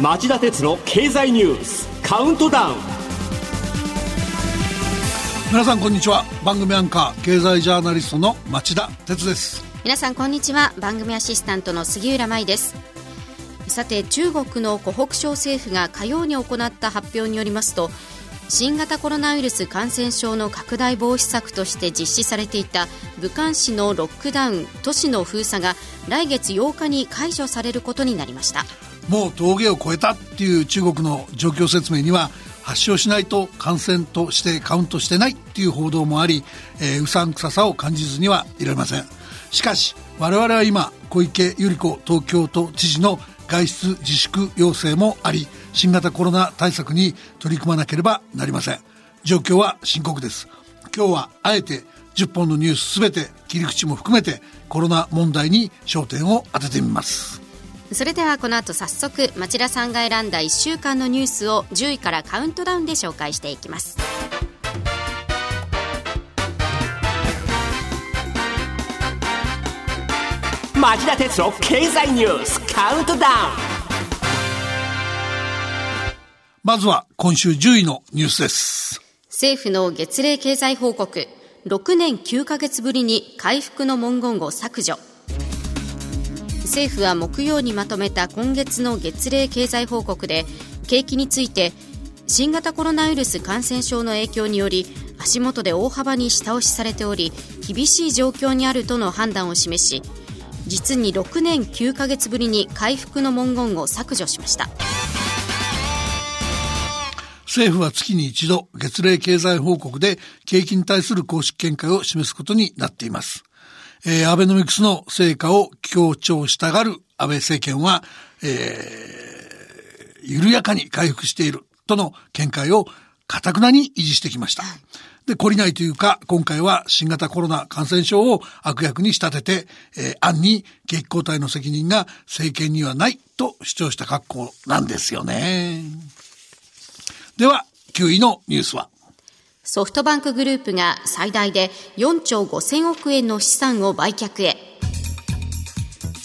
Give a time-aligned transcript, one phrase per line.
[0.00, 2.76] 町田鉄の経済ニュースカウントダウン。
[5.50, 6.24] 皆さんこんにちは。
[6.44, 9.62] 番組アンカー経済ジャーナリストの町田鉄です。
[9.84, 10.72] 皆さんこんにちは。
[10.78, 12.74] 番組アシスタントの杉浦舞です。
[13.68, 17.90] さて中国の湖北省政府が火曜に行った発表によりますと
[18.48, 22.86] 新型コロナウイルス感染症の拡大防止策として実施されていた
[23.20, 25.74] 武漢市のロックダウン都市の封鎖が
[26.08, 28.64] 来月8日に解除されることになりました。
[29.08, 32.30] もう峠を越えたっていう中国の状況説明には
[32.62, 36.42] 発症しないと感染としてカウントしてないっていう報道もあり、
[36.80, 39.04] えー、うさんくささを感じずにはいられません。
[39.50, 48.78] しかし我々は今小池百合子東京都知事の外出自粛要請もあり新型コロナ対策に取り組まなければなりません。
[49.24, 50.48] 状況は深刻です。
[50.96, 54.40] 今日はあえて10本のニュース全て切り口も含めて
[54.70, 57.42] コロナ問題に焦点を当ててみます。
[57.92, 63.98] それではこの後早速町田さんが選んだ1週間のニュースを10位からカウントダウンで紹介していきます。
[70.74, 73.75] 町田鉄の経済ニュースカウントダウン
[76.66, 79.00] まずは今週10位のニュースです。
[79.28, 81.28] 政府の月例経済報告。
[81.64, 84.98] 6年9ヶ月ぶりに回復の文言を削除。
[86.62, 90.44] 政府は木曜にまとめた今月の月例経済報告で
[90.88, 91.72] 景気について
[92.26, 94.86] 新型コロナウイルス感染症の影響により
[95.18, 97.30] 足元で大幅に下押しされており
[97.64, 100.02] 厳しい状況にあるとの判断を示し
[100.66, 104.68] 実に6年9ヶ月ぶりに回復の文言を削除しました。
[107.56, 113.44] 政府は月に一度月例経済報告で景気に対する公式見解を示すことになっています
[114.04, 118.04] えー、アベノミクスの成果を強調したがる安倍政権は、
[118.42, 122.84] えー、緩やかに回復しているとの見解を
[123.26, 124.62] 堅くなに維持してきました。
[125.26, 135.82] で、懲りないというか、今回は新型コロナ感染症を悪役に仕立てて、えー、暗に景気後退の責任が政権にはないと主張した格好なんですよね。
[137.36, 138.88] では、9位のニュースは？
[139.62, 144.56] ソフトバンクグループが最大で4兆5000億円の資産を売却へ。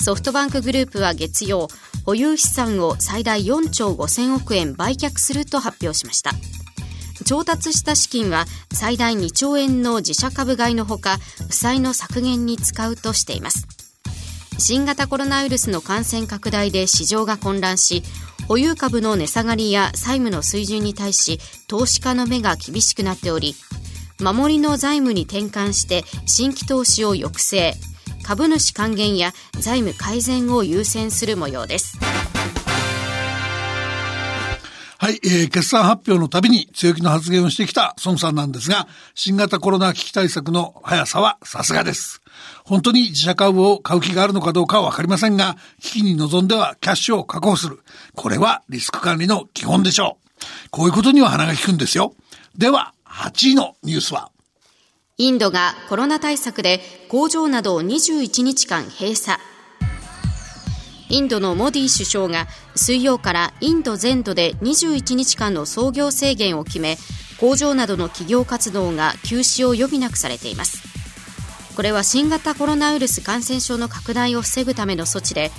[0.02, 1.68] ソフトバンクグループは月曜
[2.06, 6.32] 保有資産を最大4兆5000億円売却すると発表しました。
[7.26, 11.18] 調達した資金は最大2兆円の自社株買いのほか
[11.50, 13.68] 負債の削減に使うとしています。
[14.62, 18.04] 新型コロナウイルスの感染拡大で市場が混乱し
[18.48, 23.56] 保有株の値下がりや債務の水準に対し投資家の目が厳しくなっており
[24.22, 27.74] 守りの財務に転換して新規投資を抑制。
[28.24, 32.11] 株主還元や財務改善を優先する模様です。
[35.02, 42.22] はい、えー、決算発表のたびに強気の発言をしてきた孫さんなんですが、新型コロナ危機対策の速さはさすがです。
[42.66, 47.80] 本当に自社株を買う気があるのかどうかはわかりませんが、危機に臨んではキャッシュを確保する。
[48.14, 50.70] これはリスク管理の基本でしょう。
[50.70, 52.14] こういうことには鼻が利くんですよ。
[52.56, 54.30] では、8位のニュースは
[55.18, 56.80] インドがコロナ対策で
[57.10, 59.40] 工場などを21日間閉鎖。
[61.12, 66.98] インドのモディ首相が水曜からインド全土で21日間の操業制限を決め
[67.38, 70.82] 工場などの企業活動が休止を余儀なくされています。
[71.76, 75.52] これは新型コロナウイルス感染症の拡大を防ぐための措置で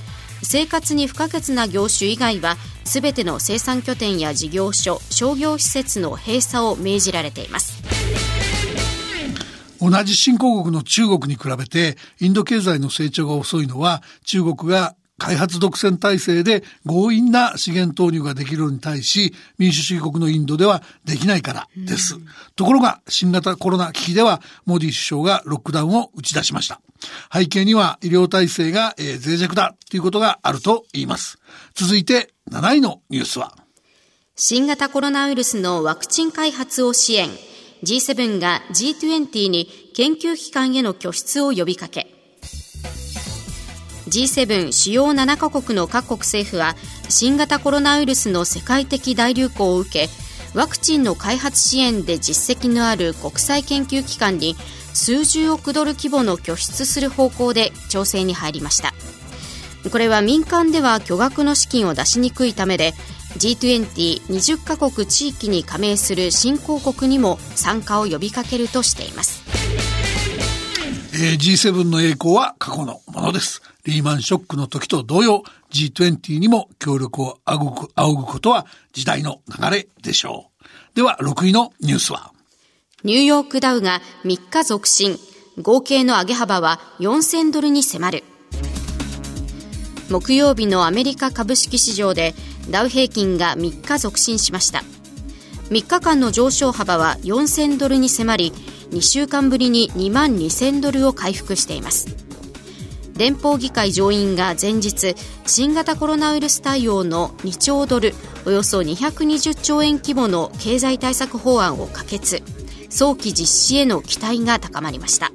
[0.42, 7.82] 生活に不可欠な業種以外は全ての生産拠点や事業所商業施設の閉鎖を命じられています。
[9.80, 22.16] 同じ新興国の中国に比べてインド経済の成長が遅いのは中国が開発独占体制で強引な資源投入ができるのに対し、民主主義国のインドではできないからです。
[22.56, 26.80] ところが、新型コロナ危機では、モディ首相がロックダウンを打ち出しました。
[27.32, 31.38] 背景には医療体制が、えー、脆弱だということがあると言います。
[31.74, 33.56] 続いて、7位のニュースは、
[34.34, 37.28] 新型コロナウイルスのワクチン開発を支援。
[37.84, 42.11] G7 が G20 に研究機関への拠出を呼びかけ。
[44.12, 46.76] G7 主要7カ国の各国政府は
[47.08, 50.08] 新型コロナウイルスの世界的大流行を受け
[50.54, 54.54] ワクチンの開発支援で実績のある国際研究機関に
[54.92, 58.92] 数十億ドル規模の拠出する方向で調整に入りました。
[59.90, 62.92] これは民間では巨額の資金を出しにくいためで
[63.38, 69.42] G2020 カ国地域に加盟する新興国にも参加を呼びかけるとしています、
[71.24, 73.62] えー、G7 の栄光は過去のものです。
[73.84, 80.96] リーマンショックの時と同様 G20 にも協力を仰ぐ仰ぐことは時代の流れでしょう。
[80.96, 82.32] では6位のニュースは？
[83.04, 85.16] ニューヨークダウが3日続伸。
[85.60, 88.24] 合計の上げ幅は4000ドルに迫る。
[90.10, 92.34] 木曜日のアメリカ株式市場で
[92.68, 94.82] ダウ平均が3日続伸しました。
[95.72, 98.52] 3日間の上昇幅は4000ドルに迫り
[98.90, 102.14] 2週間ぶりに2万2000ドルを回復しています。
[103.16, 105.14] 連邦議会上院が前日
[105.46, 108.12] 新型コロナウイルス対応の2兆ドル
[108.44, 112.42] およそ220兆円規模の経済対策法案を可決。
[112.90, 115.32] 早期実施への期待が高まりました。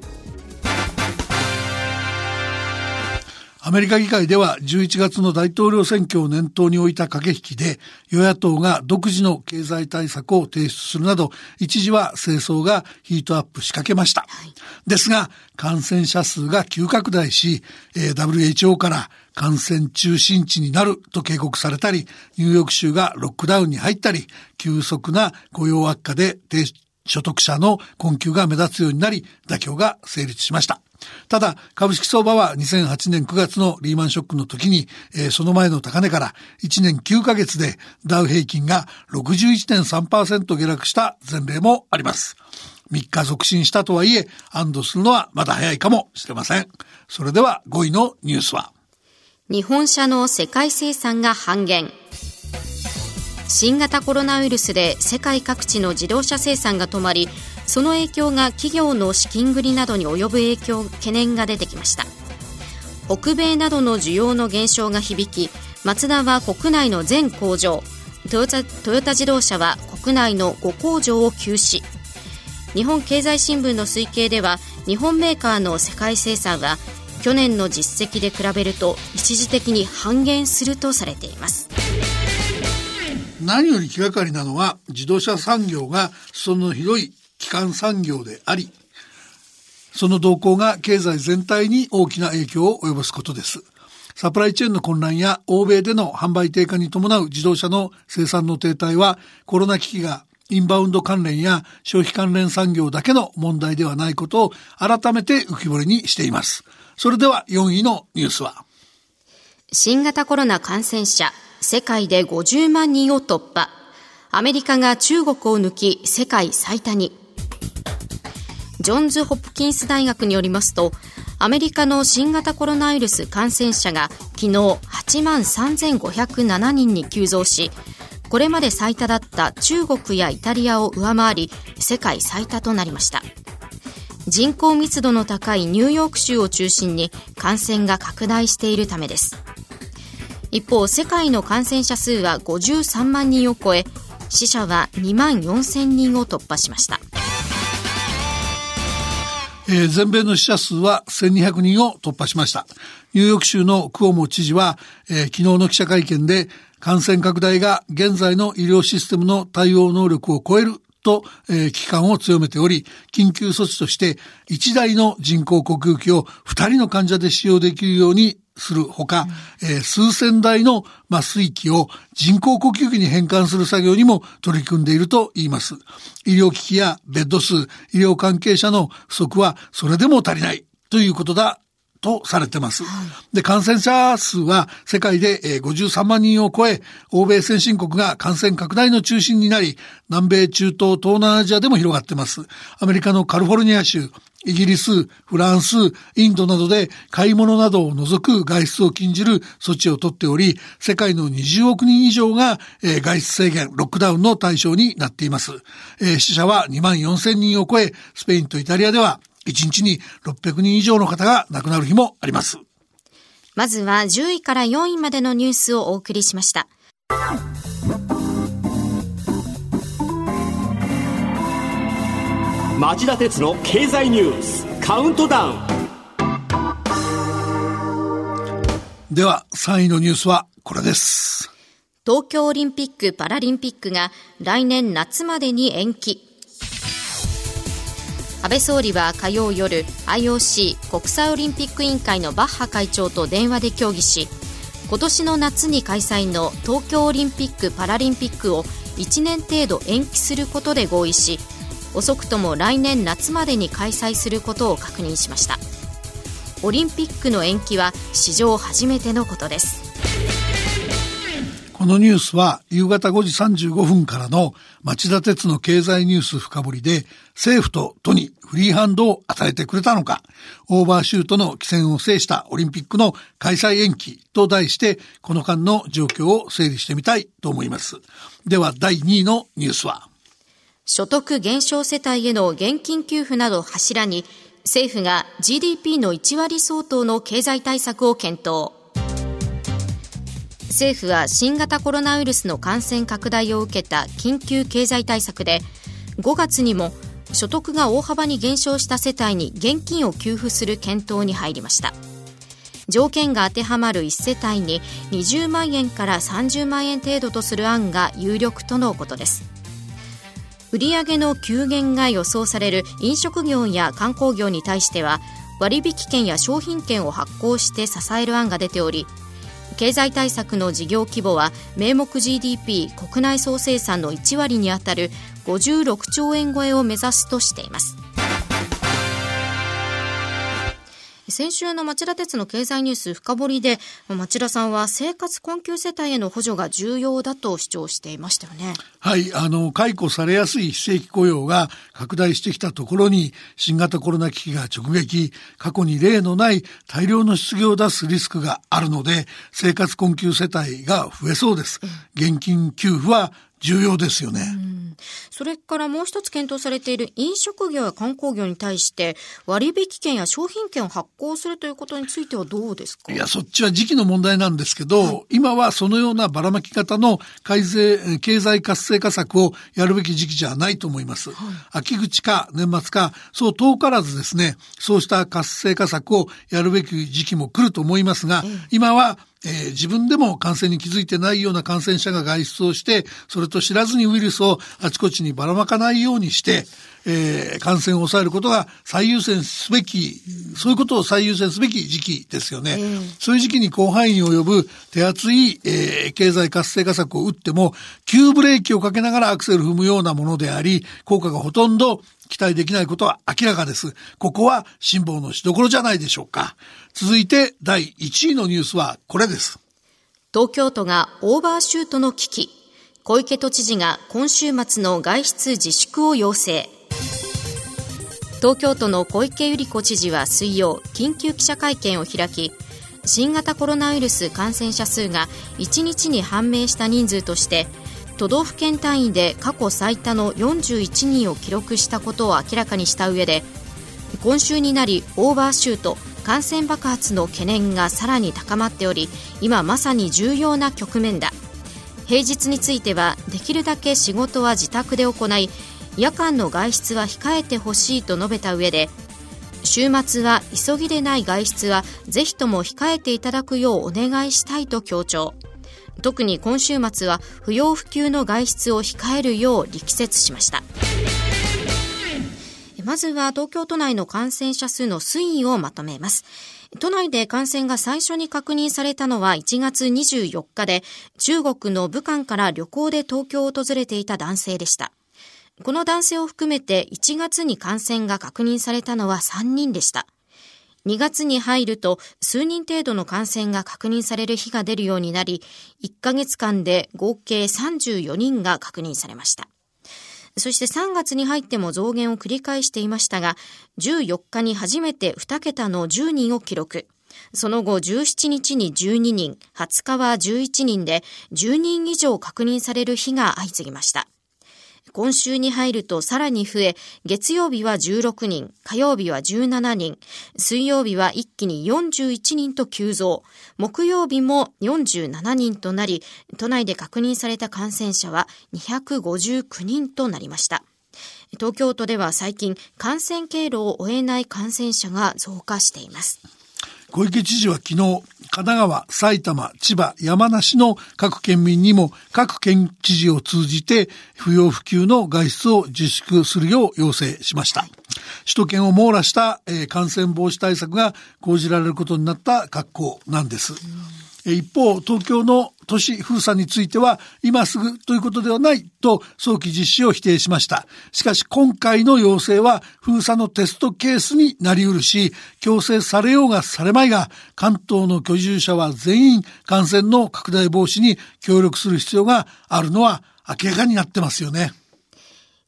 [3.68, 14.22] アメリカ議会では11月の大統領選挙を念頭に置いた駆け引きで与野党が独自の経済対策を提出するなど一時は政争がヒートアップしかけました。
[14.22, 14.54] はい、
[14.90, 17.62] ですが感染者数が急拡大し、
[17.94, 24.28] WHO から感染中心地になると警告されたり、ニューヨーク州がロックダウンに入ったり、
[24.58, 26.64] 急速な雇用悪化で低
[27.06, 30.80] 所得者の困窮が目立つようになり、妥協が成立しました。
[31.30, 36.34] ただ、株式相場は2008年9月のリーマンショックの時に、えー、その前の高値から
[36.64, 42.36] 1年9ヶ月でダウ平均が61.3%下落した前例もあります。
[42.92, 46.68] 3日続伸したとはいえ、安堵するのはまだ早いかもしれません。
[47.08, 48.72] それでは5位のニュースは
[49.50, 51.92] 日本車の世界生産が半減。
[53.50, 57.30] 新型コロナウイルスで世界各地の自動車生産が止まり
[57.68, 62.06] その影響が企業の資金繰りなどに及ぶ影響懸念が出てきました。
[63.08, 65.54] 北米などの需要の減少が響き
[65.86, 67.84] マツダは国内の全工場
[68.30, 71.84] トヨタトヨタ自動車は国内の5工場を休止。
[72.74, 76.78] 日本経済新聞の推計では日本メーカーの世界生産は
[77.22, 81.70] 去年の実績で比べると一時的に半減するとされています。
[83.42, 88.72] 何より気がかりなのは自動車産業がその広い基幹産業であり、
[89.94, 93.64] その動向が経済全体に大きな影響を及ぼすことです。
[94.16, 106.64] サプライチェーンの混乱や欧米での販売低下に伴う自動車の生産の停滞はコロナ危機がインバウンド関連や消費関連産業だけの問題ではないことを改めて浮き彫りにしています。
[106.96, 108.66] それでは4位のニュースは
[109.72, 111.32] 新型コロナ感染者
[111.62, 113.70] 世界で50万人を突破。
[114.32, 117.27] アメリカが中国を抜き世界最多に。
[118.80, 120.92] ジョンズ・ホプキンス大学によりますと、
[121.40, 127.72] アメリカの新型コロナウイルス感染者が昨日8万3507人に急増し、
[128.30, 133.22] これまで最多だった中国やイタリアを上回り、世界最多となりました。
[134.28, 139.38] 人口密度の高いニューヨーク州を中心に感染が拡大しているためです。
[140.52, 143.86] 一方、世界の感染者数は53万人を超え、
[144.30, 147.00] 死者は2万4000人を突破しました。
[149.70, 152.66] えー、全米の死者数は1200人を突破しました。
[153.14, 154.78] ニューヨーク州のクオモ知事は、
[155.10, 156.48] えー、昨日の記者会見で
[156.80, 164.18] 感染拡大が現在の医療システムの対応能力を超えると、えー、危機感を強めており、緊急措置として
[164.50, 169.28] 1台の人工呼吸器を2人の患者で使用できるようにするほか、
[169.62, 175.76] うん、えー、数千台の麻酔機を人工呼吸器に変換する作業にも取り組んでいると言います。
[176.26, 177.54] 医療機器やベッド数、
[177.94, 181.60] 医療関係者の不足はそれでも足りないということだ
[182.02, 182.84] とされてます。
[183.34, 189.78] で、感染者数は世界で53万人を超え、欧米先進国が感染拡大の中心になり、
[190.10, 192.42] 南米、中東、東南アジアでも広がってます。
[192.80, 194.10] アメリカのカリフォルニア州、
[194.46, 195.76] イギリス、フランス、
[196.16, 205.52] インドなどで買い物などを除く外出を禁じる措置をとっており、世界の20億人以上が、え外出制限、ロックダウンの対象になっています。
[206.00, 212.58] え死者は2万4千人を超え、スペインとイタリアでは1日に600人以上の方が亡くなる日もあります。
[213.56, 216.68] まずは10位から4位までのニュースをお送りしました。
[222.78, 225.58] 町田鉄の経済ニュースカウントダウン。
[229.10, 231.50] では3位のニュースはこれです。
[232.06, 236.22] 東京オリンピック・パラリンピックが来年夏までに延期。
[238.44, 244.28] 安倍総理は火曜夜 IOC 国際オリンピック委員会のバッハ会長と電話で協議し
[244.88, 248.64] 今年の夏に開催の東京オリンピック・パラリンピックを
[248.98, 251.40] 1年程度延期することで合意し
[251.94, 255.58] 遅くとも来年夏までに開催することを確認しました。
[256.64, 259.88] オリンピックの延期は史上初めてのことです。
[261.78, 270.24] このニュースは夕方5時35分からの町田鉄の経済ニュース深掘りで政府と都にフリーハンドを与えてくれたのか、
[270.70, 277.98] オーバーシュートの起戦を制したオリンピックの開催延期と題してこの間の状況を整理してみたいと思います。
[278.48, 280.10] では第2位のニュースは。
[280.90, 284.24] 所得減少世帯への現金給付など柱に
[284.64, 288.72] 政府が GDP の1割相当の経済対策を検討。
[290.70, 295.60] 政府は新型コロナウイルスの感染拡大を受けた緊急経済対策で
[296.20, 296.94] 5月にも
[297.34, 301.94] 所得が大幅に減少した世帯に現金を給付する検討に入りました
[302.90, 309.57] 条件が当てはまる1世帯に20万円から30万円程度とする案が有力とのことです
[310.72, 315.20] 売上の急減が予想される飲食業や観光業に対しては
[315.60, 319.08] 割引券や商品券を発行して支える案が出ており
[319.78, 325.12] 経済対策の事業規模は名目 GDP 国内総生産の1割に当たる
[325.46, 328.07] 56兆円超えを目指すとしています。
[331.38, 333.78] 先週の町田鉄の経済ニュース深掘りで
[334.10, 338.74] 町田さんは生活困窮世帯への補助が重要だと主張していましたよね。
[339.00, 351.80] はい、あの解雇されやすい非正規雇用が拡大してきたところに新型コロナ危機が直撃過去に例のない大量の失業を出すリスクがあるので生活困窮世帯が増えそうです。
[352.16, 354.42] 現金給付は重要ですよね。
[355.30, 363.14] それからもう一つ検討されている飲食業や観光業に対して割引券や商品券を発行するということについてはどうですか？
[363.14, 371.30] いや、そっちは時期の問題なんですけど、はい、今はそのようなばらまき方の改正、経済活性化策をやるべき時期じゃないと思います。
[371.30, 386.66] はい、秋口か年末か、そう遠からずですね、そうした活性化策をやるべき時期も来ると思いますが、今はえー、自分でも感染に気づいてないような感染者が外出をして、それと知らずにウイルスをあちこちにばらまかないようにして、
[387.06, 390.22] えー、感染を抑えることが最優先すべき、
[390.58, 392.76] そういうことを最優先すべき時期ですよね。
[392.78, 397.74] えー、そういう時期に広範囲に及ぶ手厚い、えー、経済活性化策を打っても、
[398.06, 403.94] 急ブレーキをかけながらアクセル踏むようなものであり、効果がほとんど期待できないことは明らかです。
[404.18, 406.56] ここは辛抱のしどころじゃないでしょうか。
[406.94, 409.60] 続いて第1位のニュースはこれです。
[410.34, 412.50] 東京都がオーバーシュートの危機。
[413.04, 416.70] 小池都知事が今週末の外出自粛を要請。
[418.38, 422.52] 東京都の小池百合子知事は水曜緊急記者会見を開き
[423.04, 427.66] 新型コロナウイルス感染者数が1日に判明した人数として
[428.18, 433.44] 都道府県単位で過去最多の41人を記録したことを明らかにした上で
[434.24, 439.08] 今週になりオーバーシュート感染爆発の懸念がさらに高まっており
[439.40, 441.32] 今まさに重要な局面だ。
[442.08, 445.50] 平日についてはできるだけ仕事は自宅で行い
[445.98, 448.90] 夜間の外出は控えてほしいと述べた上で
[449.64, 455.34] 週末は急ぎでない外出はぜひとも控えていただくようお願いしたいと強調。
[456.02, 460.64] 特に今週末は不要不急の外出を控えるよう力説しました。
[462.84, 466.24] まずは東京都内の感染者数の推移をまとめます。
[466.80, 470.84] 都内で感染が最初に確認されたのは1月24日で
[471.18, 474.94] 中国の武漢から旅行で東京を訪れていた男性でした。
[475.64, 480.08] この男性を含めて1月に感染が確認されたのは3人でした。
[480.88, 485.44] 2月に入ると数人程度の感染が確認される日が出るようになり、
[485.84, 489.50] 1ヶ月間で合計34人が確認されました。
[490.38, 493.36] そして3月に入っても増減を繰り返していましたが、
[493.80, 496.88] 14日に初めて2桁の10人を記録。
[497.34, 501.04] その後17日に12人、20日は11人で
[501.34, 504.08] 10人以上確認される日が相次ぎました。
[504.94, 506.76] 今週に入るとさらに増え、
[507.06, 509.98] 月曜日は16人、火曜日は17人、
[510.38, 513.24] 水曜日は一気に41人と急増、
[513.58, 516.04] 木曜日も47人となり、
[516.38, 520.64] 都内で確認された感染者は259人となりました。
[521.32, 526.37] 東京都では最近感染経路を追えない感染者が増加しています。
[526.98, 528.02] 小池知事は昨日、神
[528.32, 537.68] 奈川、埼玉、千葉、山梨の各県民にも各県知事を通じて不要不急の外出を自粛するよう要請しました。
[538.22, 543.54] 首都圏を網羅した、え、感染防止対策が講じられることになった格好なんです。
[544.34, 550.66] 一方、東京の都市封鎖については、今すぐということではないと早期実施を否定しました。
[550.92, 564.52] しかし今回の要請は封鎖のテストケースになりうるし、強制されようがされまいが、関東の居住者は全員感染の拡大防止に協力する必要があるのは明らかになってますよね。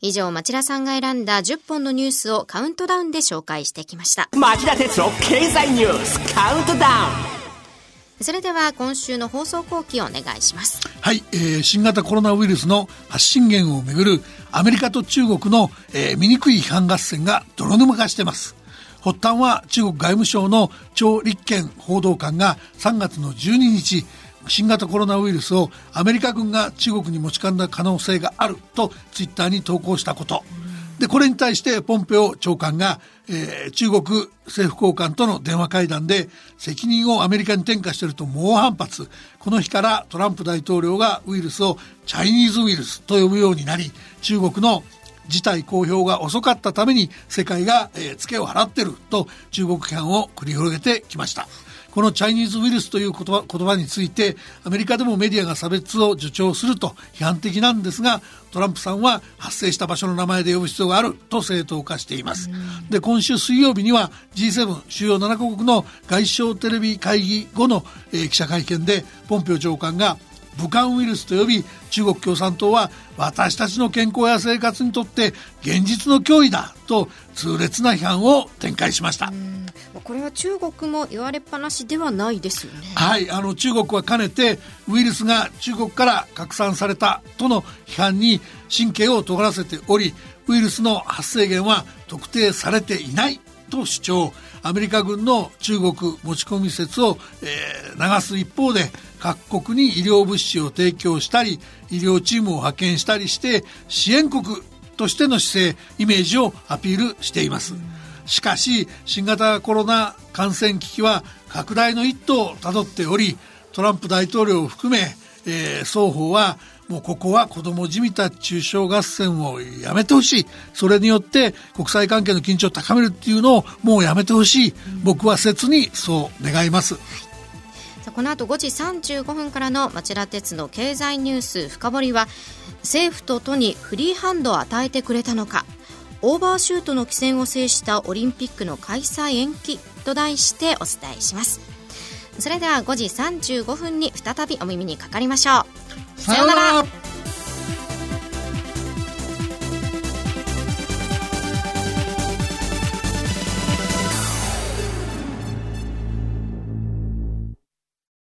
[0.01, 4.29] 以上、町田さんが選んだ10本のニュースをカウントダウンで紹介してきました。
[4.33, 7.38] 町田哲郎経済ニュースカウントダウン
[8.21, 10.81] それでは今週の放送後期をお願いします。
[10.99, 14.21] はい、えー、新型コロナウイルスの発信源をめぐる
[14.51, 18.55] アメリカと中国の、えー、醜い批判合戦が泥沼化してます。
[19.01, 24.05] 発端は中国外務省の張立憲報道官が3月の12日、
[24.49, 30.43] 新型コロナウイルスをアメリカ軍が中国に持ち込んだ可能性があるとツイッターに投稿したこと。
[30.99, 34.03] で、これに対してポンペオ長官が、えー、中国
[34.45, 39.09] 政府高官との電話会談で責任をアメリカに転嫁していると猛反発。
[39.39, 43.91] この日からトランプ大統領がウイルスをチャイニーズウイルスと呼ぶようになり、
[44.21, 44.83] 中国の
[45.29, 51.47] 事態公表が遅かったために世界が、えー、ツケを払ってると中国批判を繰り広げてきました。
[51.91, 62.49] このチャイニーズウイルスという言葉言葉についてアメリカでもメディアが差別を助長すると批判的なんですがトランプさんは発生した場所の名前で呼ぶ必要があると正当化しています。
[62.89, 70.17] で今週水曜日には G7 主要7カ国の外相テレビ会議後の、えー、記者会見でポンペオ長官が
[70.57, 79.31] 武漢ウイルスと呼び中国共産党は私たちの健康や生活にとって現実の脅威だと痛烈な批判を展開しました。
[80.03, 82.79] これは中国も言われっぱなしではないですよね。
[82.95, 88.41] はいあの中国はかねてウイルスが中国から拡散されたとの批判に
[88.75, 90.13] 神経を尖らせており
[90.47, 93.39] ウイルスの発生源は特定されていない
[93.69, 94.33] と主張。
[94.61, 101.59] アメリカ軍の中国持ち込み説を、えー、流す一方で各国に医療物資を提供したり
[101.91, 104.45] 医療チームを派遣したりして支援国
[104.97, 107.75] としての姿勢イメージをアピールしています。
[108.25, 113.37] しかし新型コロナ感染危機は拡大の一途をたどっており
[113.71, 115.15] トランプ大統領を含め、
[115.47, 116.57] えー、双方は
[116.89, 120.45] もうここは子供じみた中傷合戦をやめてほしい。
[120.73, 124.73] それによって国際関係の緊張を高めるっていうのをもうやめてほしい。
[125.03, 126.95] 僕は切にそう願います。
[128.13, 132.27] この後5時35分からの町田鉄の経済ニュース深掘りは
[132.81, 135.65] 政府と都にフリーハンドを与えてくれたのか
[136.21, 141.61] オーバーシュートの規制を制したオリンピックの開催延期と題してお伝えします。
[142.39, 145.65] それでは5時35分に再びお耳にかかりましょ
[146.17, 146.21] う。
[146.21, 147.08] さようなら